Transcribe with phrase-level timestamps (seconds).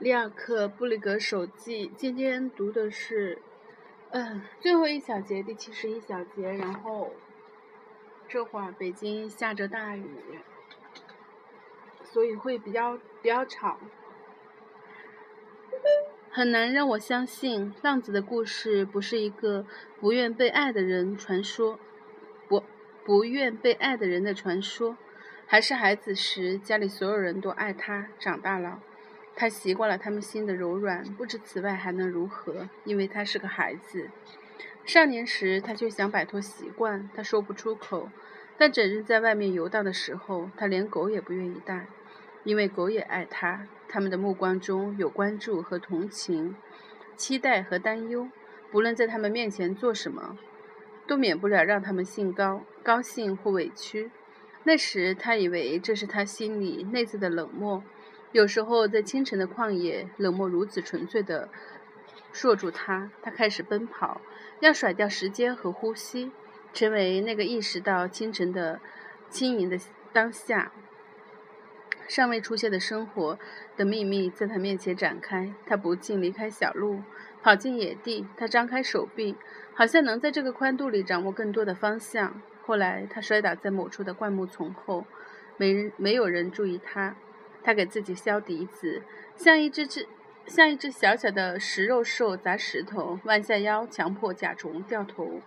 [0.00, 3.42] 里尔克布里格手记，今天读的是，
[4.12, 6.50] 嗯，最后一小节，第七十一小节。
[6.50, 7.12] 然后
[8.26, 10.40] 这会儿北京下着大雨，
[12.02, 13.78] 所以会比较比较吵。
[16.30, 19.66] 很难让我相信，浪子的故事不是一个
[20.00, 21.78] 不愿被爱的人传说，
[22.48, 22.62] 不
[23.04, 24.96] 不愿被爱的人的传说，
[25.46, 28.82] 还是孩子时家里所有人都爱他，长大了。
[29.40, 34.10] 他习惯了他们心的柔软，不知此外还能如何，因为他是个孩子。
[34.84, 38.10] 少年时，他却想摆脱习惯，他说不出口。
[38.58, 41.86] 但整日在外面游荡的时候，他连狗也不愿意带，
[42.44, 43.66] 因为狗也爱他。
[43.88, 46.54] 他们的目光中有关注和同情，
[47.16, 48.28] 期待和担忧。
[48.70, 50.36] 不论在他们面前做什么，
[51.06, 54.10] 都免不了让他们兴高、高兴或委屈。
[54.64, 57.82] 那时，他以为这是他心里内在的冷漠。
[58.32, 61.48] 有时候，在清晨的旷野，冷漠如此纯粹地
[62.32, 63.10] 锁住他。
[63.22, 64.20] 他开始奔跑，
[64.60, 66.30] 要甩掉时间和呼吸，
[66.72, 68.80] 成为那个意识到清晨的
[69.28, 69.76] 轻盈的
[70.12, 70.70] 当下。
[72.06, 73.38] 尚未出现的生活
[73.76, 75.52] 的秘密在他面前展开。
[75.66, 77.02] 他不禁离开小路，
[77.42, 78.26] 跑进野地。
[78.36, 79.36] 他张开手臂，
[79.74, 82.40] 好像能在这个宽度里掌握更多的方向。
[82.62, 85.04] 后来，他摔倒在某处的灌木丛后，
[85.56, 87.16] 没人，没有人注意他。
[87.62, 89.02] 他给自己削笛子，
[89.36, 90.06] 像一只只
[90.46, 95.40] 像一只小小的食肉兽砸石头，弯下腰，强迫甲虫掉头。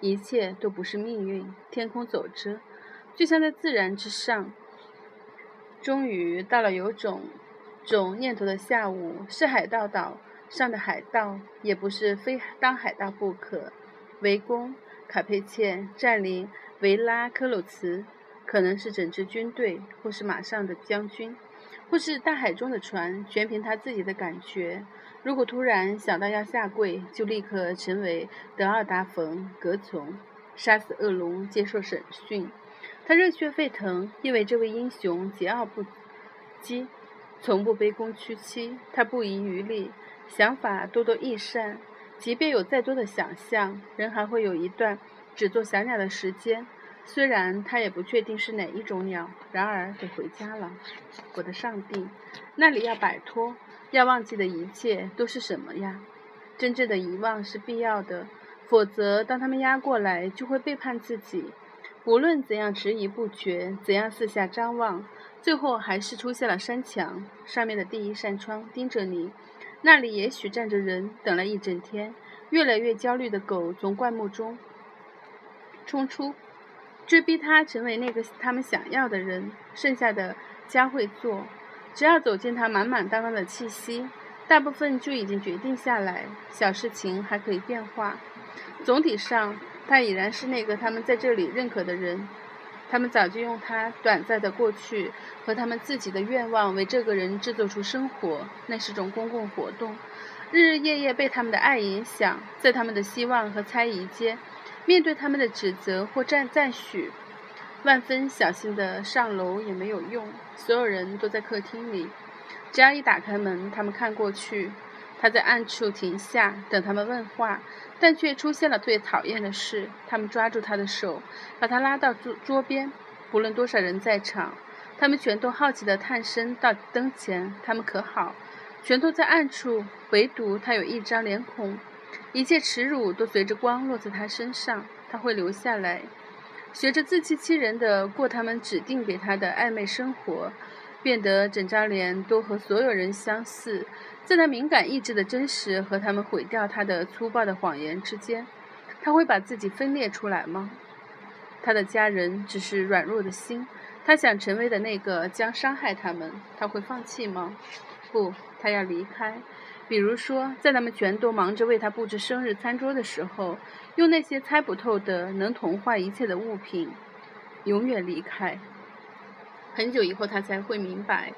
[0.00, 2.60] 一切都不是命运，天空走着，
[3.16, 4.52] 就像在自然之上。
[5.82, 7.22] 终于到了有种
[7.84, 13.72] 种念头的下午，是海盗岛上的海盗，也不是非当海盗不可。
[14.20, 14.74] 围攻
[15.08, 16.48] 卡佩切，占领
[16.80, 18.04] 维拉科鲁茨，
[18.46, 21.36] 可能是整支军队，或是马上的将军。
[21.90, 24.84] 或是大海中的船，全凭他自己的感觉。
[25.22, 30.14] 如果突然想到要下跪，就立刻成为德奥达冯·格从，
[30.54, 32.50] 杀死恶龙，接受审讯。
[33.06, 35.84] 他热血沸腾，因为这位英雄桀骜不
[36.62, 36.86] 羁，
[37.40, 38.78] 从不卑躬屈膝。
[38.92, 39.90] 他不遗余力，
[40.28, 41.78] 想法多多益善。
[42.18, 44.98] 即便有再多的想象，人还会有一段
[45.34, 46.66] 只做小鸟的时间。
[47.10, 50.70] 虽然他也不确定是哪一种鸟，然而得回家了。
[51.34, 52.06] 我的上帝，
[52.54, 53.56] 那里要摆脱、
[53.90, 56.00] 要忘记的一切都是什么呀？
[56.58, 58.26] 真正的遗忘是必要的，
[58.66, 61.46] 否则当他们压过来，就会背叛自己。
[62.04, 65.06] 无论怎样迟疑不决，怎样四下张望，
[65.40, 69.32] 最后还是出现了山墙上面的第一扇窗盯着你。
[69.80, 72.14] 那里也许站着人，等了一整天。
[72.50, 74.58] 越来越焦虑的狗从灌木中
[75.86, 76.34] 冲出。
[77.08, 80.36] 追逼他成为那个他们想要的人，剩下的
[80.68, 81.46] 将会做。
[81.94, 84.06] 只要走进他满满当当的气息，
[84.46, 86.26] 大部分就已经决定下来。
[86.50, 88.18] 小事情还可以变化。
[88.84, 89.56] 总体上，
[89.88, 92.28] 他已然是那个他们在这里认可的人。
[92.90, 95.10] 他们早就用他短暂的过去
[95.44, 98.46] 和他们自己的愿望为这个人制作出生活。
[98.66, 99.96] 那是种公共活动，
[100.52, 104.38] 日日夜夜被他们的爱影响，在他们的希望和猜疑间。
[104.88, 107.12] 面对他们的指责或赞赞许，
[107.82, 110.26] 万分小心的上楼也没有用。
[110.56, 112.08] 所有人都在客厅里，
[112.72, 114.72] 只要一打开门，他们看过去。
[115.20, 117.60] 他在暗处停下，等他们问话，
[118.00, 121.20] 但却出现了最讨厌的事：他们抓住他的手，
[121.60, 122.90] 把他拉到桌桌边。
[123.30, 124.54] 不论多少人在场，
[124.98, 127.54] 他们全都好奇地探身到灯前。
[127.62, 128.34] 他们可好？
[128.82, 131.78] 全都在暗处，唯独他有一张脸孔。
[132.32, 136.02] 一切耻辱都随着光落在他身上，他会留下来，
[136.72, 140.52] 学着自欺欺人的过他们指定给他的暧昧生活，
[141.02, 143.86] 变得整张脸都和所有人相似。
[144.24, 148.46] 在他敏感意志的真实和他们毁掉他的粗暴的谎言之间，
[149.00, 150.70] 他会把自己分裂出来吗？
[151.62, 153.66] 他的家人只是软弱的心，
[154.04, 156.30] 他想成为的那个将伤害他们。
[156.58, 157.56] 他会放弃吗？
[158.12, 159.38] 不，他要离开。
[159.88, 163.58] 比如说，在他们全都忙着为他布置生日餐桌的时候，
[163.96, 166.90] 用那些猜不透的、能同化一切的物品，
[167.64, 168.58] 永远离开。
[169.74, 171.32] 很久以后，他才会明白，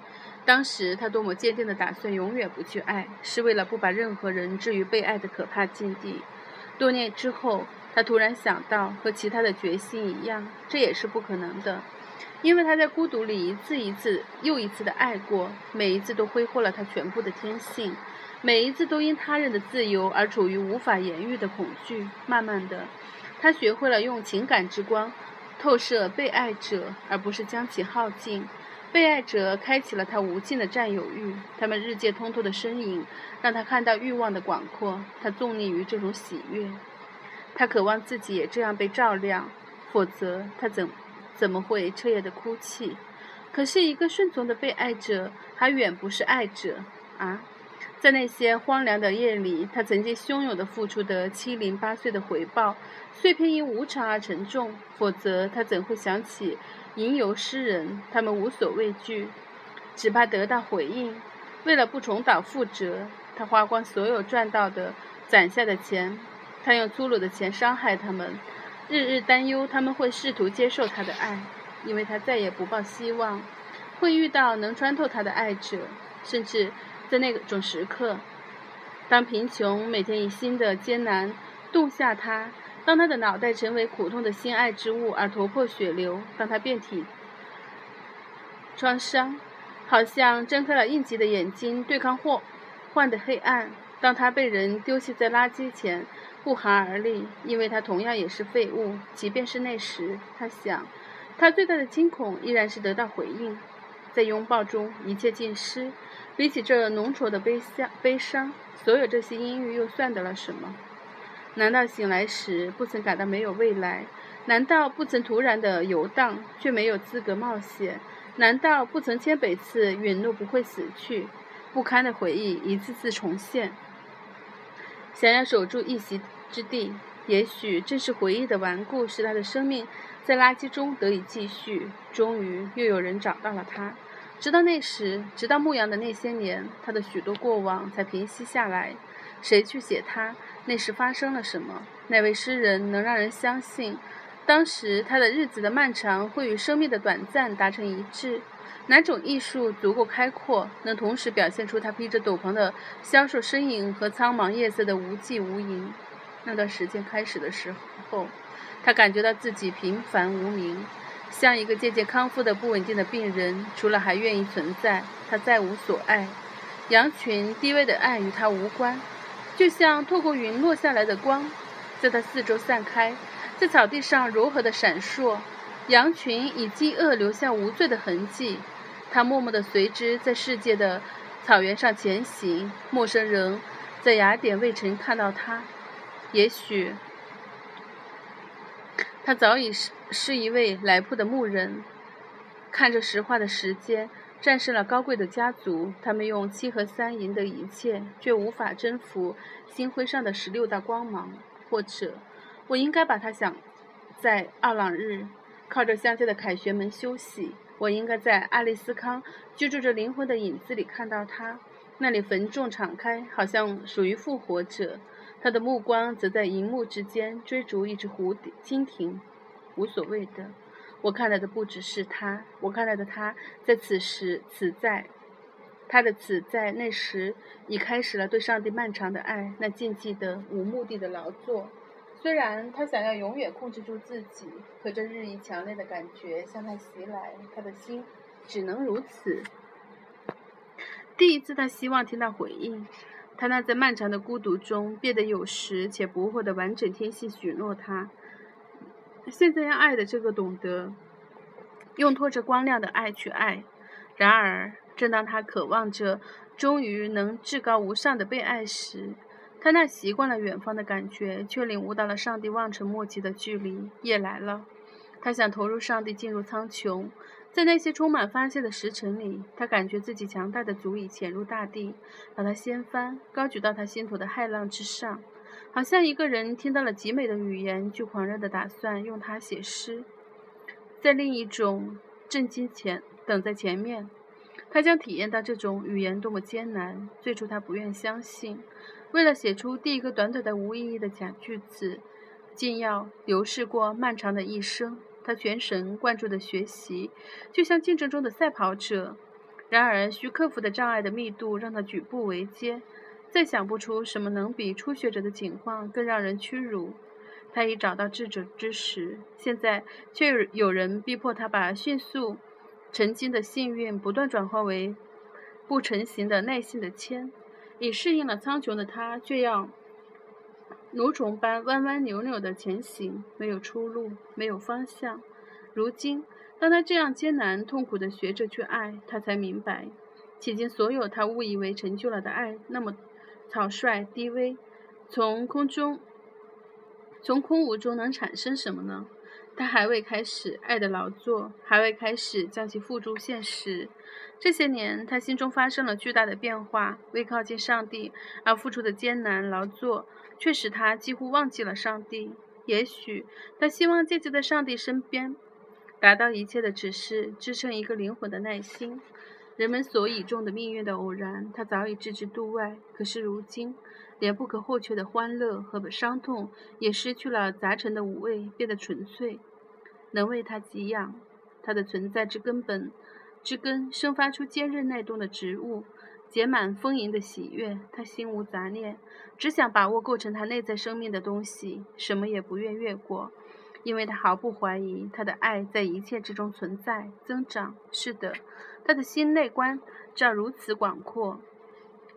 [0.44, 6.20] 当时他多么坚定的打算永远不去爱，是为了不把任何人置于被爱的可怕境地。
[6.76, 11.80] 多年之后，他突然想到，和其他的决心一样，这也是不可能的，
[12.42, 17.94] 因为他在孤独里一次一次又一次的爱过，每一次都挥霍了他全部的天性。
[18.42, 22.08] 每一次都因他人的自由而处于无法言喻的恐惧。
[22.26, 22.86] 慢慢的，
[23.40, 25.12] 他学会了用情感之光
[25.58, 28.48] 透射被爱者，而不是将其耗尽。
[28.92, 33.06] 被爱者开启了他无尽的占有欲，他们日渐通透的身影
[33.40, 35.00] 让他看到欲望的广阔。
[35.22, 36.68] 他纵溺于这种喜悦，
[37.54, 39.48] 他渴望自己也这样被照亮，
[39.92, 40.88] 否则他怎
[41.36, 42.96] 怎么会彻夜的哭泣？
[43.52, 46.78] 可是，一个顺从的被爱者还远不是爱者
[47.18, 47.42] 啊！
[48.00, 52.74] 在那些荒凉的夜里，他曾经汹涌的付出的七零八碎的回报，
[53.12, 56.56] 碎片因无常而沉重，否则他怎会想起？
[56.94, 59.28] 吟游诗人，他们无所畏惧，
[59.94, 61.14] 只怕得到回应。
[61.64, 63.06] 为了不重蹈覆辙，
[63.36, 64.94] 他花光所有赚到的、
[65.28, 66.18] 攒下的钱。
[66.64, 68.38] 他用粗鲁的钱伤害他们，
[68.88, 71.38] 日日担忧他们会试图接受他的爱，
[71.84, 73.42] 因为他再也不抱希望
[74.00, 75.80] 会遇到能穿透他的爱者。
[76.22, 76.70] 甚至
[77.10, 78.18] 在那种时刻，
[79.08, 81.32] 当贫穷每天以新的艰难
[81.72, 82.50] 冻下他。
[82.84, 87.04] 当他的脑袋成为苦痛的心爱之物而头破血流，当他遍体
[88.76, 89.38] 创伤，
[89.88, 92.40] 好像睁开了应急的眼睛对抗祸
[92.94, 93.70] 患的黑暗，
[94.00, 96.06] 当他被人丢弃在垃圾前
[96.44, 98.96] 不寒而栗，因为他同样也是废物。
[99.14, 100.86] 即便是那时，他想，
[101.36, 103.58] 他最大的惊恐依然是得到回应，
[104.12, 105.90] 在拥抱中一切尽失。
[106.40, 108.50] 比起这浓稠的悲伤，悲伤，
[108.82, 110.74] 所有这些阴郁又算得了什么？
[111.56, 114.06] 难道醒来时不曾感到没有未来？
[114.46, 118.00] 难道不曾突然的游荡，却没有资格冒险？
[118.36, 121.28] 难道不曾千百次允诺不会死去？
[121.74, 123.72] 不堪的回忆一次次重现。
[125.12, 126.94] 想要守住一席之地，
[127.26, 129.86] 也许正是回忆的顽固，使他的生命
[130.24, 131.90] 在垃圾中得以继续。
[132.14, 133.92] 终于，又有人找到了他。
[134.40, 138.94] 直到那时，直到牧羊的那些年，他的许多过往才平息下来。
[139.42, 140.34] 谁去写他？
[140.64, 141.82] 那时发生了什么？
[142.08, 143.98] 那位诗人能让人相信，
[144.46, 148.40] 当时他的日子的漫长会与生命的短暂达成一致？
[148.86, 152.72] 哪种艺术足够开阔，能同时表现出他披着斗篷的
[153.02, 155.84] 消瘦身影和苍茫夜色的无际无垠？
[156.44, 157.74] 那段时间开始的时
[158.10, 158.26] 候，
[158.82, 160.84] 他感觉到自己平凡无名，
[161.30, 163.66] 像一个渐渐康复的不稳定的病人。
[163.76, 166.28] 除了还愿意存在，他再无所爱。
[166.88, 169.00] 羊群低微的爱与他无关。
[169.56, 171.50] 就像透过云落下来的光，
[172.00, 173.14] 在他四周散开，
[173.58, 175.38] 在草地上柔和的闪烁。
[175.88, 178.58] 羊群以饥饿留下无罪的痕迹，
[179.10, 181.02] 他默默地随之在世界的
[181.46, 182.72] 草原上前行。
[182.90, 183.60] 陌生人
[184.02, 185.62] 在雅典未曾看到他，
[186.32, 186.94] 也许
[189.24, 191.84] 他早已是是一位来铺的牧人，
[192.72, 194.10] 看着石化的时间。
[194.40, 199.36] 战胜了高贵的家族，他们用七和三赢得一切，却无法征服
[199.68, 201.30] 星辉上的十六道光芒。
[201.68, 202.14] 或者，
[202.68, 203.54] 我应该把他想
[204.18, 205.26] 在奥朗日，
[205.68, 207.54] 靠着乡间的凯旋门休息。
[207.76, 209.22] 我应该在爱丽斯康
[209.54, 211.58] 居住着灵魂的影子里看到他，
[211.98, 214.98] 那里坟冢敞开，好像属于复活者。
[215.42, 219.20] 他的目光则在银幕之间追逐一只蝴蝶蜻蜓，
[219.80, 220.50] 无所谓的。
[221.00, 223.34] 我看到的不只是他，我看到的他
[223.64, 225.06] 在此时此在，
[225.88, 227.34] 他的此在那时
[227.66, 231.70] 已开始了对上帝漫长的爱，那禁忌的无目的的劳作。
[232.14, 234.46] 虽然他想要永远控制住自己，
[234.82, 238.04] 可这日益强烈的感觉向他袭来，他的心
[238.46, 239.42] 只能如此。
[241.16, 242.86] 第一次，他希望听到回应，
[243.38, 248.10] 他那在漫长的孤独中变得有时且不惑的完整天性许诺他。
[249.26, 250.92] 现在要爱的这个懂得
[251.96, 253.62] 用托着光亮的爱去爱，
[254.16, 256.20] 然而正当他渴望着
[256.56, 259.14] 终于能至高无上的被爱时，
[259.60, 263.90] 他那习惯了远方的感觉却领悟到了上帝望尘莫及的距离。
[264.02, 264.64] 夜来了，
[265.20, 267.08] 他想投入上帝，进入苍穹，
[267.50, 271.94] 在那些充满发泄的时辰里，他感觉自己强大的足以潜入大地，
[272.34, 275.22] 把它掀翻，高举到他心头的骇浪之上。
[275.72, 280.02] 好像一个人听到了极美的语言，就狂热地打算用它写诗。
[281.00, 281.96] 在另一种
[282.28, 284.10] 震惊前等在前面，
[284.70, 287.08] 他将体验到这种语言多么艰难。
[287.20, 288.60] 最初他不愿相信，
[289.12, 292.00] 为了写出第一个短短的无意义的假句子，
[292.54, 294.98] 竟要流逝过漫长的一生。
[295.22, 297.10] 他全神贯注地学习，
[297.52, 299.16] 就像竞争中的赛跑者。
[299.68, 302.82] 然而，需克服的障碍的密度让他举步维艰。
[303.30, 306.92] 再想不出什么能比初学者的情况更让人屈辱。
[307.52, 309.82] 他已找到智者之时，现在
[310.12, 312.36] 却有人逼迫他把迅速
[312.92, 314.94] 成精的幸运不断转化为
[315.66, 317.32] 不成形的耐性的铅。
[317.78, 319.68] 已适应了苍穹的他，却要
[320.92, 325.22] 蠕虫般弯弯扭扭地前行，没有出路，没有方向。
[325.72, 326.22] 如今，
[326.58, 329.88] 当他这样艰难痛苦地学着去爱，他才明白，
[330.38, 332.94] 迄今所有他误以为成就了的爱，那么
[333.50, 334.56] 草率低微，
[335.08, 335.98] 从空中，
[337.20, 339.06] 从空无中能产生什么呢？
[339.56, 343.88] 他还未开始爱的劳作，还未开始将其付诸现实。
[344.38, 346.98] 这些年，他心中发生了巨大的变化。
[347.10, 348.12] 为靠近上帝
[348.44, 350.06] 而付出的艰难劳作，
[350.38, 352.32] 却使他几乎忘记了上帝。
[352.66, 353.26] 也许
[353.58, 355.34] 他希望借借在上帝身边，
[355.98, 359.00] 达到一切的指示，支撑一个灵魂的耐心。
[359.60, 362.78] 人们所倚重的命运的偶然，他早已置之度外。
[362.94, 363.74] 可是如今，
[364.18, 369.38] 连不可或缺的欢乐和伤痛也失去了杂陈的五味，变得纯粹，
[370.12, 371.14] 能为他给养。
[371.62, 372.90] 他的存在之根本
[373.42, 375.84] 之根，生发出坚韧耐冻的植物，
[376.26, 377.78] 结满丰盈的喜悦。
[377.92, 378.98] 他心无杂念，
[379.36, 383.30] 只想把握构成他内在生命的东西，什么也不愿越过，
[383.82, 387.74] 因为他毫不怀疑他的爱在一切之中存在、增长。
[387.90, 388.32] 是的，
[388.84, 389.80] 他的心内观
[390.14, 391.40] 照如此广阔。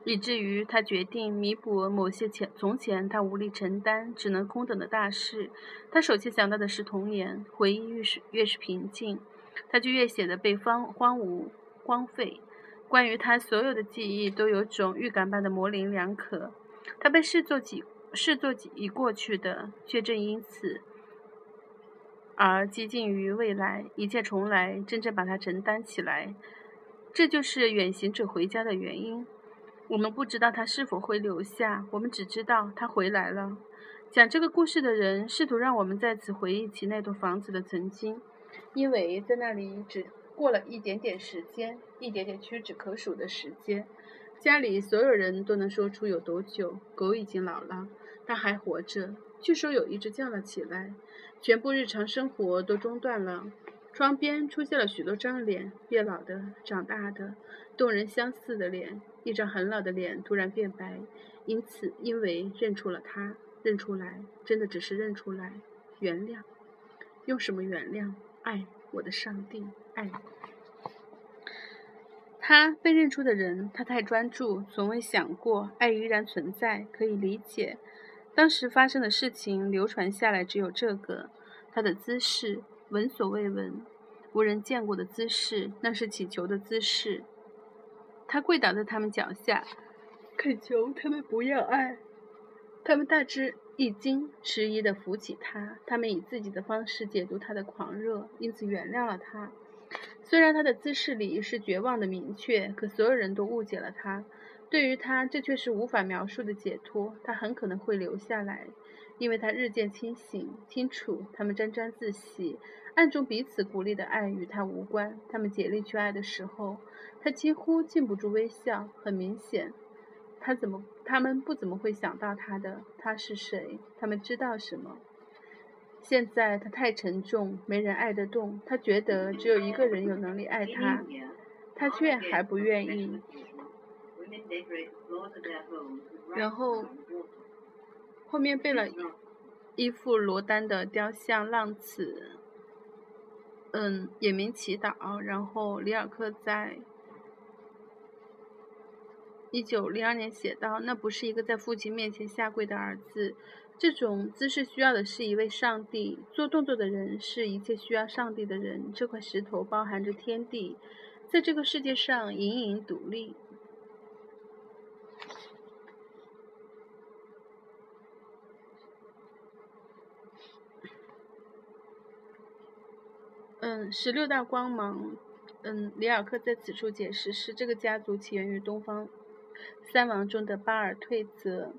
[0.06, 5.50] 以至于他决定弥补某些前从前他无力承担、只能空等的大事。
[5.92, 9.18] 他首先想到的是童年，回忆越是越是平静，
[9.70, 11.48] 他就越显得被荒荒芜、
[11.86, 12.42] 荒废。
[12.90, 16.52] 关于他所有的记忆，都有种预感般的模棱两可。
[17.00, 17.82] 他被视作几
[18.14, 20.82] 视作已过去的，却正因此
[22.36, 23.86] 而接近于未来。
[23.96, 26.34] 一切重来，真正把它承担起来，
[27.14, 29.26] 这就是远行者回家的原因。
[29.90, 33.58] 我们不知道他是否会留下，我们只知道他回来了。
[34.10, 38.22] 讲这个故事的人试图让我们再次回忆起那栋房子的曾经，
[38.74, 43.86] 因为在那里只过了一点点时间，一点点屈指可数的时间。
[44.40, 46.78] 家里所有人都能说出有多久。
[46.96, 47.88] 狗已经老了，
[48.26, 49.16] 它还活着。
[49.44, 50.94] 据说有一只叫了起来，
[51.42, 53.52] 全部日常生活都中断了。
[53.92, 57.36] 窗边出现了许多张脸，变老的、长大的、
[57.76, 59.02] 动人相似的脸。
[59.26, 60.98] 一张很老的脸突然变白，
[61.46, 65.52] 因此因为认出了他，认出来，真的只是认出来。
[66.00, 66.40] 原谅，
[67.26, 68.14] 用什么原谅？
[68.44, 70.10] 爱，我的上帝，爱。
[72.40, 77.78] 他被认出的人，他太专注，从未想过爱依然存在，可以理解。
[78.36, 81.30] 当时发生的事情流传下来，只有这个：
[81.72, 83.82] 他的姿势，闻所未闻、
[84.34, 87.24] 无人见过的姿势，那是乞求的姿势。
[88.28, 89.64] 他跪倒在他们脚下，
[90.36, 91.98] 恳求他们不要爱。
[92.84, 95.78] 他们大吃一惊，迟疑地扶起他。
[95.86, 99.52] 他们以自己的方式解读他的狂热，因此原谅了他。
[100.24, 104.24] 虽然他的姿势里是绝望的明确，可所有人都误解了他。
[104.74, 107.16] 对于他，这却是无法描述的解脱。
[107.24, 108.66] 他很可能会留下来，
[109.20, 111.28] 因为他日渐清醒、清楚。
[111.32, 112.58] 他们沾沾自喜，
[112.96, 115.20] 暗中彼此鼓励的爱与他无关。
[115.30, 116.78] 他们竭力去爱的时候。
[117.22, 118.90] 他几乎禁不住微笑。
[118.96, 119.72] 很明显，
[120.40, 122.82] 他怎么他们不怎么会想到他的？
[122.98, 123.78] 他是谁？
[124.00, 124.98] 他们知道什么？
[126.02, 128.60] 现在他太沉重，没人爱得动。
[128.66, 131.04] 他觉得只有一个人有能力爱他，
[131.76, 133.22] 他却还不愿意。
[136.36, 136.86] 然后
[138.28, 138.88] 后面背了
[139.76, 142.38] 一副罗丹的雕像《浪子》，
[143.72, 145.20] 嗯，也名祈祷。
[145.20, 146.80] 然后里尔克在。
[149.52, 153.36] 一九零二年写道：“那不是一个在父亲面前下跪的儿子，
[153.78, 156.18] 这种姿势需要的是一位上帝。
[156.32, 158.92] 做动作的人是一切需要上帝的人。
[158.92, 160.76] 这块石头包含着天地，
[161.28, 163.36] 在这个世界上隐隐独立。”
[173.76, 175.16] 嗯，十六大光芒。
[175.64, 179.10] 嗯，里尔克在此处解释是这个家族起源于东方。
[179.82, 181.74] 三王中的巴尔退则，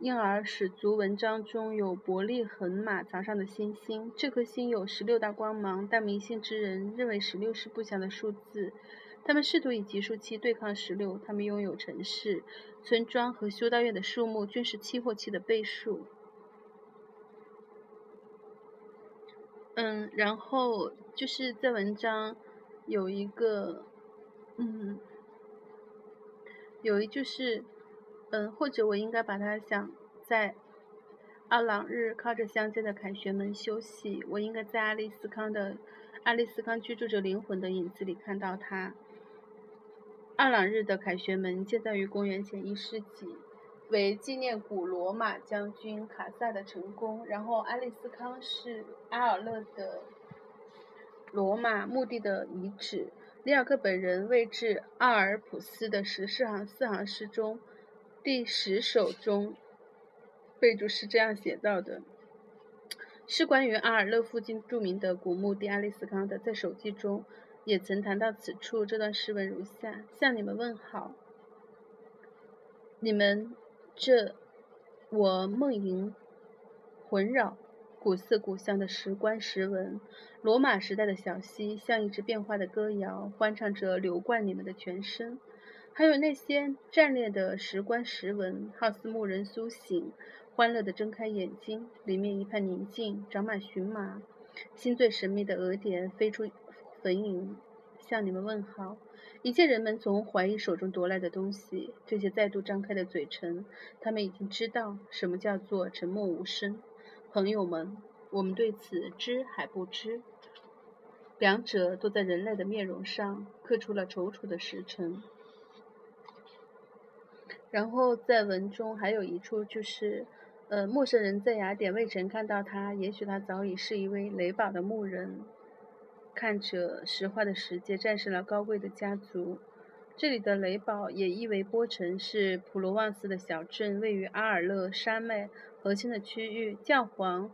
[0.00, 4.10] 因而使族文章中有伯利恒马槽上的星星。
[4.16, 8.72] 这颗星有十六大光芒，但迷信之人认为十六是不祥的数字。
[9.22, 11.20] 他们试图以计数器对抗十六。
[11.26, 12.42] 他们拥有城市、
[12.82, 16.06] 村庄和修道院的数目均是七或七的倍数。
[19.80, 22.34] 嗯，然后就是在文章
[22.86, 23.84] 有一个，
[24.56, 24.98] 嗯。
[26.82, 27.62] 有一句是，
[28.30, 29.92] 嗯，或者我应该把它想
[30.24, 30.56] 在
[31.46, 34.24] 阿朗日靠着乡间的凯旋门休息。
[34.30, 35.76] 我应该在阿丽斯康的
[36.24, 38.94] 阿丽斯康居住着灵魂的影子里看到它。
[40.34, 43.36] 阿朗日的凯旋门建造于公元前一世纪，
[43.90, 47.24] 为纪念古罗马将军卡萨的成功。
[47.26, 50.02] 然后阿丽斯康是阿尔勒的
[51.32, 53.08] 罗马墓地的遗址。
[53.44, 57.58] 里尔克本人为致阿尔普斯的十四行四行诗中
[58.22, 59.54] 第十首中
[60.58, 62.02] 备注是这样写到的：
[63.26, 66.36] 是关于阿尔勒附近著名的古墓地阿利斯康的。
[66.36, 67.24] 在手记中
[67.64, 68.84] 也曾谈到此处。
[68.84, 71.14] 这段诗文如下：向你们问好，
[73.00, 73.54] 你们
[74.00, 74.36] 这
[75.10, 76.14] 我梦萦
[77.08, 77.58] 魂绕。
[77.98, 80.00] 古色古香的石棺石纹，
[80.40, 85.40] 罗马时代的小溪像一支变化的歌谣，欢唱着流贯你们的全身。
[85.92, 90.12] 还有那些战列的石棺石纹，好似牧人苏醒，
[90.54, 94.22] 欢乐地睁开眼睛，里面一派宁静，长满荨麻。
[94.76, 96.48] 心最神秘的额点飞出
[97.02, 97.56] 粉影，
[98.08, 98.96] 向你们问好。
[99.42, 103.64] 一切人们从怀疑手中夺来的东西，这些再度张开的嘴唇，
[104.00, 106.80] 他们已经知道什么叫做沉默无声。
[107.32, 107.96] 朋友们，
[108.30, 110.22] 我们对此知还不知？
[111.38, 115.22] 两者都在人类的面容上刻出了楚楚的时辰。
[117.70, 120.26] 然后在文中还有一处，就是
[120.68, 125.42] 呃，陌生人在雅典未曾看到他，也许他早已是一位雷堡的牧人，
[126.38, 129.58] 看着石化的石阶，战胜了高贵的家族。
[130.16, 135.50] 这里的雷堡也意为波城，是普罗旺斯的小镇，位于阿尔勒山脉
[135.82, 136.76] 核心的区域。
[136.76, 137.50] 教皇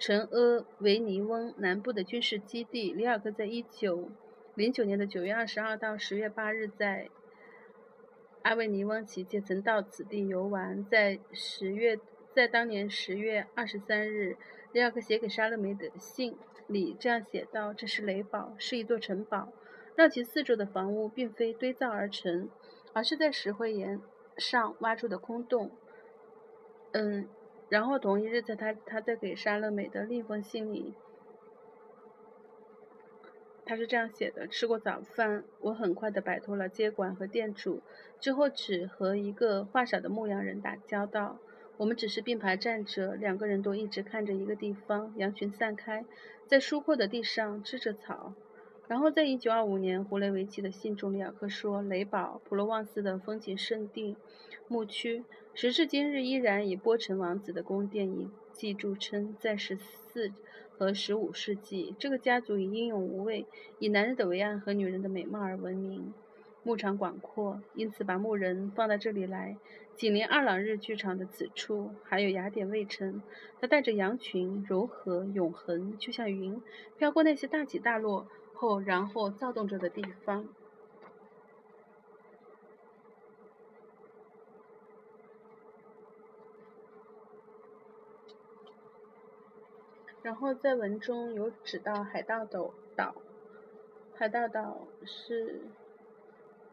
[0.00, 2.92] 陈阿维尼翁南部的军事基地。
[2.92, 4.10] 里尔克在一九
[4.56, 7.08] 零九年的九月二十二到十月八日，在
[8.42, 10.84] 阿维尼翁期间曾到此地游玩。
[10.84, 12.00] 在十月，
[12.34, 14.36] 在当年十月二十三日，
[14.72, 16.36] 里尔克写给沙勒梅的信
[16.68, 19.52] 里这样写道：“这是雷堡，是一座城堡。”
[19.96, 22.48] 绕其四周的房屋并非堆造而成，
[22.92, 24.00] 而是在石灰岩
[24.36, 25.72] 上挖出的空洞。
[26.92, 27.28] 嗯，
[27.68, 30.94] 然后同一日，在他他在给莎乐美的另一封信里，
[33.64, 37.82] 他是这样写的：吃过早饭，我很快的摆脱了接管和店主，
[38.20, 41.40] 之后只和一个话少的牧羊人打交道。
[41.78, 45.14] 我们只是并排站着，两个人都一直看着一个地方。
[45.16, 46.04] 羊群散开，
[46.46, 48.34] 在疏阔的地上吃着草。
[48.88, 54.16] 然后，在一九二五年，胡雷维奇的信中，里尔克说：“雷堡，普罗旺斯的风景胜地，
[54.66, 59.36] 牧区，时至今日依然以波城王子的宫殿遗迹著称。
[59.38, 60.32] 在十四
[60.72, 63.46] 和十五世纪，这个家族以英勇无畏、
[63.78, 66.12] 以男人的伟岸和女人的美貌而闻名。
[66.62, 69.56] 牧场广阔，因此把牧人放到这里来。
[69.94, 73.22] 紧邻二朗日剧场的此处，还有雅典卫城。
[73.60, 76.62] 他带着羊群，柔和永恒，就像云，
[76.96, 80.48] 飘过那些大起大落。”后，然后躁动着的地方。
[90.22, 93.14] 然后在文中有指到海盗岛岛，
[94.14, 95.62] 海盗岛是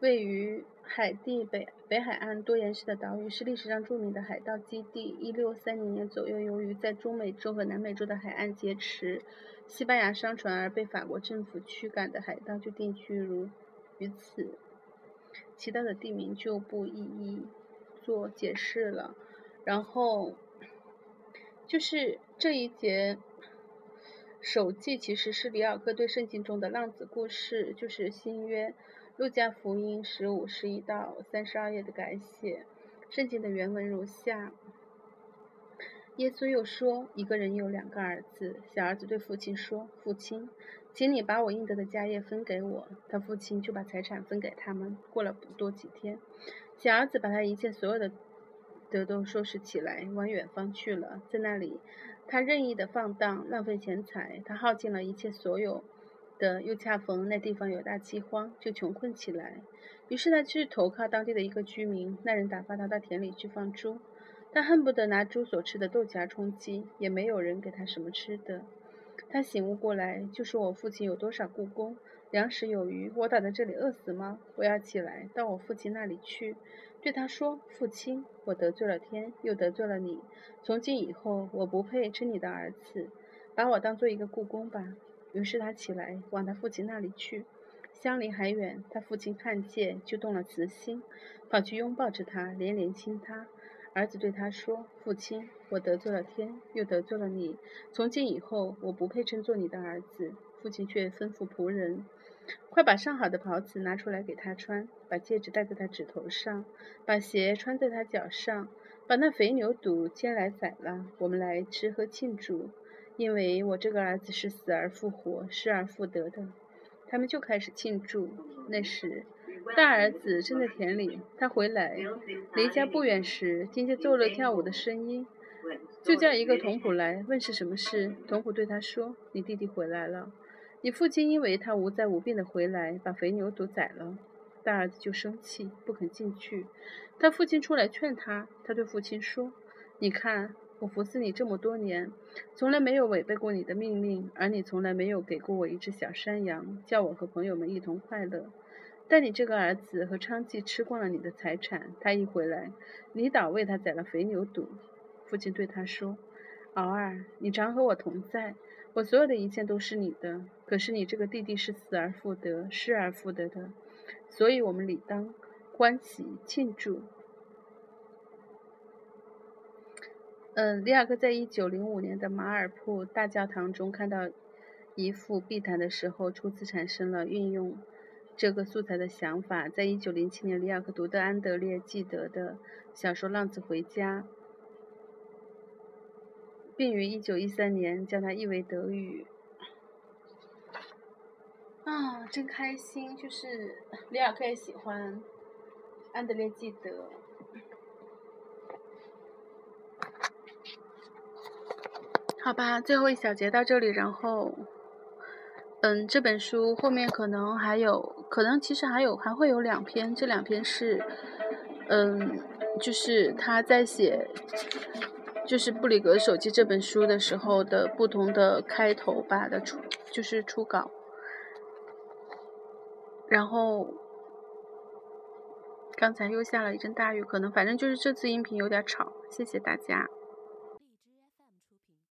[0.00, 5.16] 位于海地北北海岸多岩石的岛屿，是历史上著名的海盗基地。
[5.20, 9.22] 一六三零年左右，由于在中美洲和南美洲的海岸劫持。
[9.66, 13.48] 西班牙商船而被法国政府驱赶的海盗就定居如
[13.98, 14.50] 于此，
[15.56, 17.44] 其他的地名就不一一
[18.02, 19.16] 做解释了。
[19.64, 20.36] 然后
[21.66, 23.18] 就是这一节
[24.40, 28.72] 手记其实是里尔克对圣经中的浪子故事，就是新约
[29.16, 32.66] 路加福音十五十一到三十二页的改写。
[33.08, 34.52] 圣经的原文如下。
[36.16, 40.50] 耶稣又说：“一个人有两个儿子，小儿子对父亲说：‘父亲，
[40.92, 44.98] 请你把我应得的家业分给我。’他父亲就把财产分给他们。
[45.10, 46.18] 过了不多几天，
[46.76, 48.10] 小儿子把他一切所有的
[48.90, 51.22] 得都收拾起来，往远方去了。
[51.30, 51.80] 在那里，
[52.26, 54.42] 他任意的放荡，浪费钱财。
[54.44, 55.82] 他耗尽了一切所有
[56.38, 59.60] 的，又恰逢那地方有大饥荒，就穷困起来。
[60.08, 63.98] 于是他去投靠当地的一个居民，那人打发他到田里去放猪。”
[64.52, 68.62] 他恨不得拿猪所吃的豆荚充饥，也没有人给他什么吃的。
[69.28, 71.96] 他醒悟过来，就说：“我父亲有多少故宫，
[72.30, 74.38] 粮食有余，我倒在这里饿死吗？
[74.54, 76.56] 我要起来到我父亲那里去，
[77.02, 80.20] 对他说：‘父亲，我得罪了天，又得罪了你。
[80.62, 83.10] 从今以后，我不配称你的儿子，
[83.54, 84.94] 把我当做一个故宫吧。’
[85.36, 87.44] 于是他起来往他父亲那里去。
[87.92, 91.02] 相离还远，他父亲看见就动了慈心，
[91.50, 93.46] 跑去拥抱着他，连连亲他。
[93.92, 97.56] 儿子对他说：“父亲，我得罪了天，又得罪了你。
[97.92, 102.04] 从今以后，我不配称作你的儿子。”父亲却吩咐仆人
[102.70, 106.64] ：“快把上好的袍子拿出来给他穿，把戒指戴在他指头上，
[107.04, 108.68] 把鞋穿在他脚上，
[109.06, 112.70] 把那肥牛肚牵来宰了，我们来吃喝庆祝。”
[113.16, 116.46] 因为我这个儿子是死而复活、失而复得的。
[117.08, 118.28] 他们就开始庆祝。
[118.68, 119.24] 那时，
[119.76, 121.96] 大儿子正在田里，他回来，
[122.54, 125.26] 离家不远时，听见奏乐跳舞的声音，
[126.02, 128.14] 就叫一个童仆来问是什么事。
[128.26, 130.32] 童仆对他说：“你弟弟回来了，
[130.80, 134.18] 你父亲因为他无灾无病的回来，把肥牛都宰了。”
[134.64, 136.66] 大儿子就生气，不肯进去。
[137.20, 139.52] 他父亲出来劝他，他对父亲说
[140.00, 142.12] ：“你看。”我服侍你这么多年，
[142.54, 148.44] 从来没有违背过你的命令，而你从来没有给过我一只小山羊，叫我和朋友们一同快乐。
[149.08, 152.72] 但你这个儿子和娼妓吃光了你的财产，他一回来，
[153.12, 154.66] 你倒为他宰了肥牛犊。
[155.24, 156.18] 父亲对他说
[156.74, 158.54] ：“敖儿，你常和我同在，
[158.92, 160.42] 我所有的一切都是你的。
[160.66, 163.70] 可是你这个弟弟是死而复得、失而复得的，
[164.28, 165.32] 所以我们理当
[165.72, 167.00] 欢喜庆祝。”
[170.56, 174.30] 嗯，里尔克在一九零五年的马尔铺大教堂中看到
[174.94, 177.76] 一幅壁毯的时候，初次产生了运用
[178.38, 179.68] 这个素材的想法。
[179.68, 182.56] 在一九零七年，里尔克读的安德烈·纪德的
[182.94, 184.24] 小说《浪子回家》，
[186.74, 189.26] 并于一九一三年将它译为德语。
[191.84, 193.14] 啊，真开心！
[193.14, 193.76] 就是
[194.08, 195.22] 里尔克也喜欢
[196.14, 197.10] 安德烈·纪德。
[202.46, 204.54] 好吧，最后一小节到这里，然后，
[205.80, 211.04] 嗯，这本书后面可能还有，可能其实还有，还会有两篇，这两篇是，
[211.88, 212.38] 嗯，
[212.80, 214.30] 就是他在写，
[215.44, 219.80] 就是布里格手机这本书的时候的不同的开头吧的初，
[220.12, 220.92] 就是初稿，
[223.26, 223.88] 然后，
[225.96, 230.08] 刚才又下了一阵大雨，可能反正就是这次音频有点吵，谢谢大家。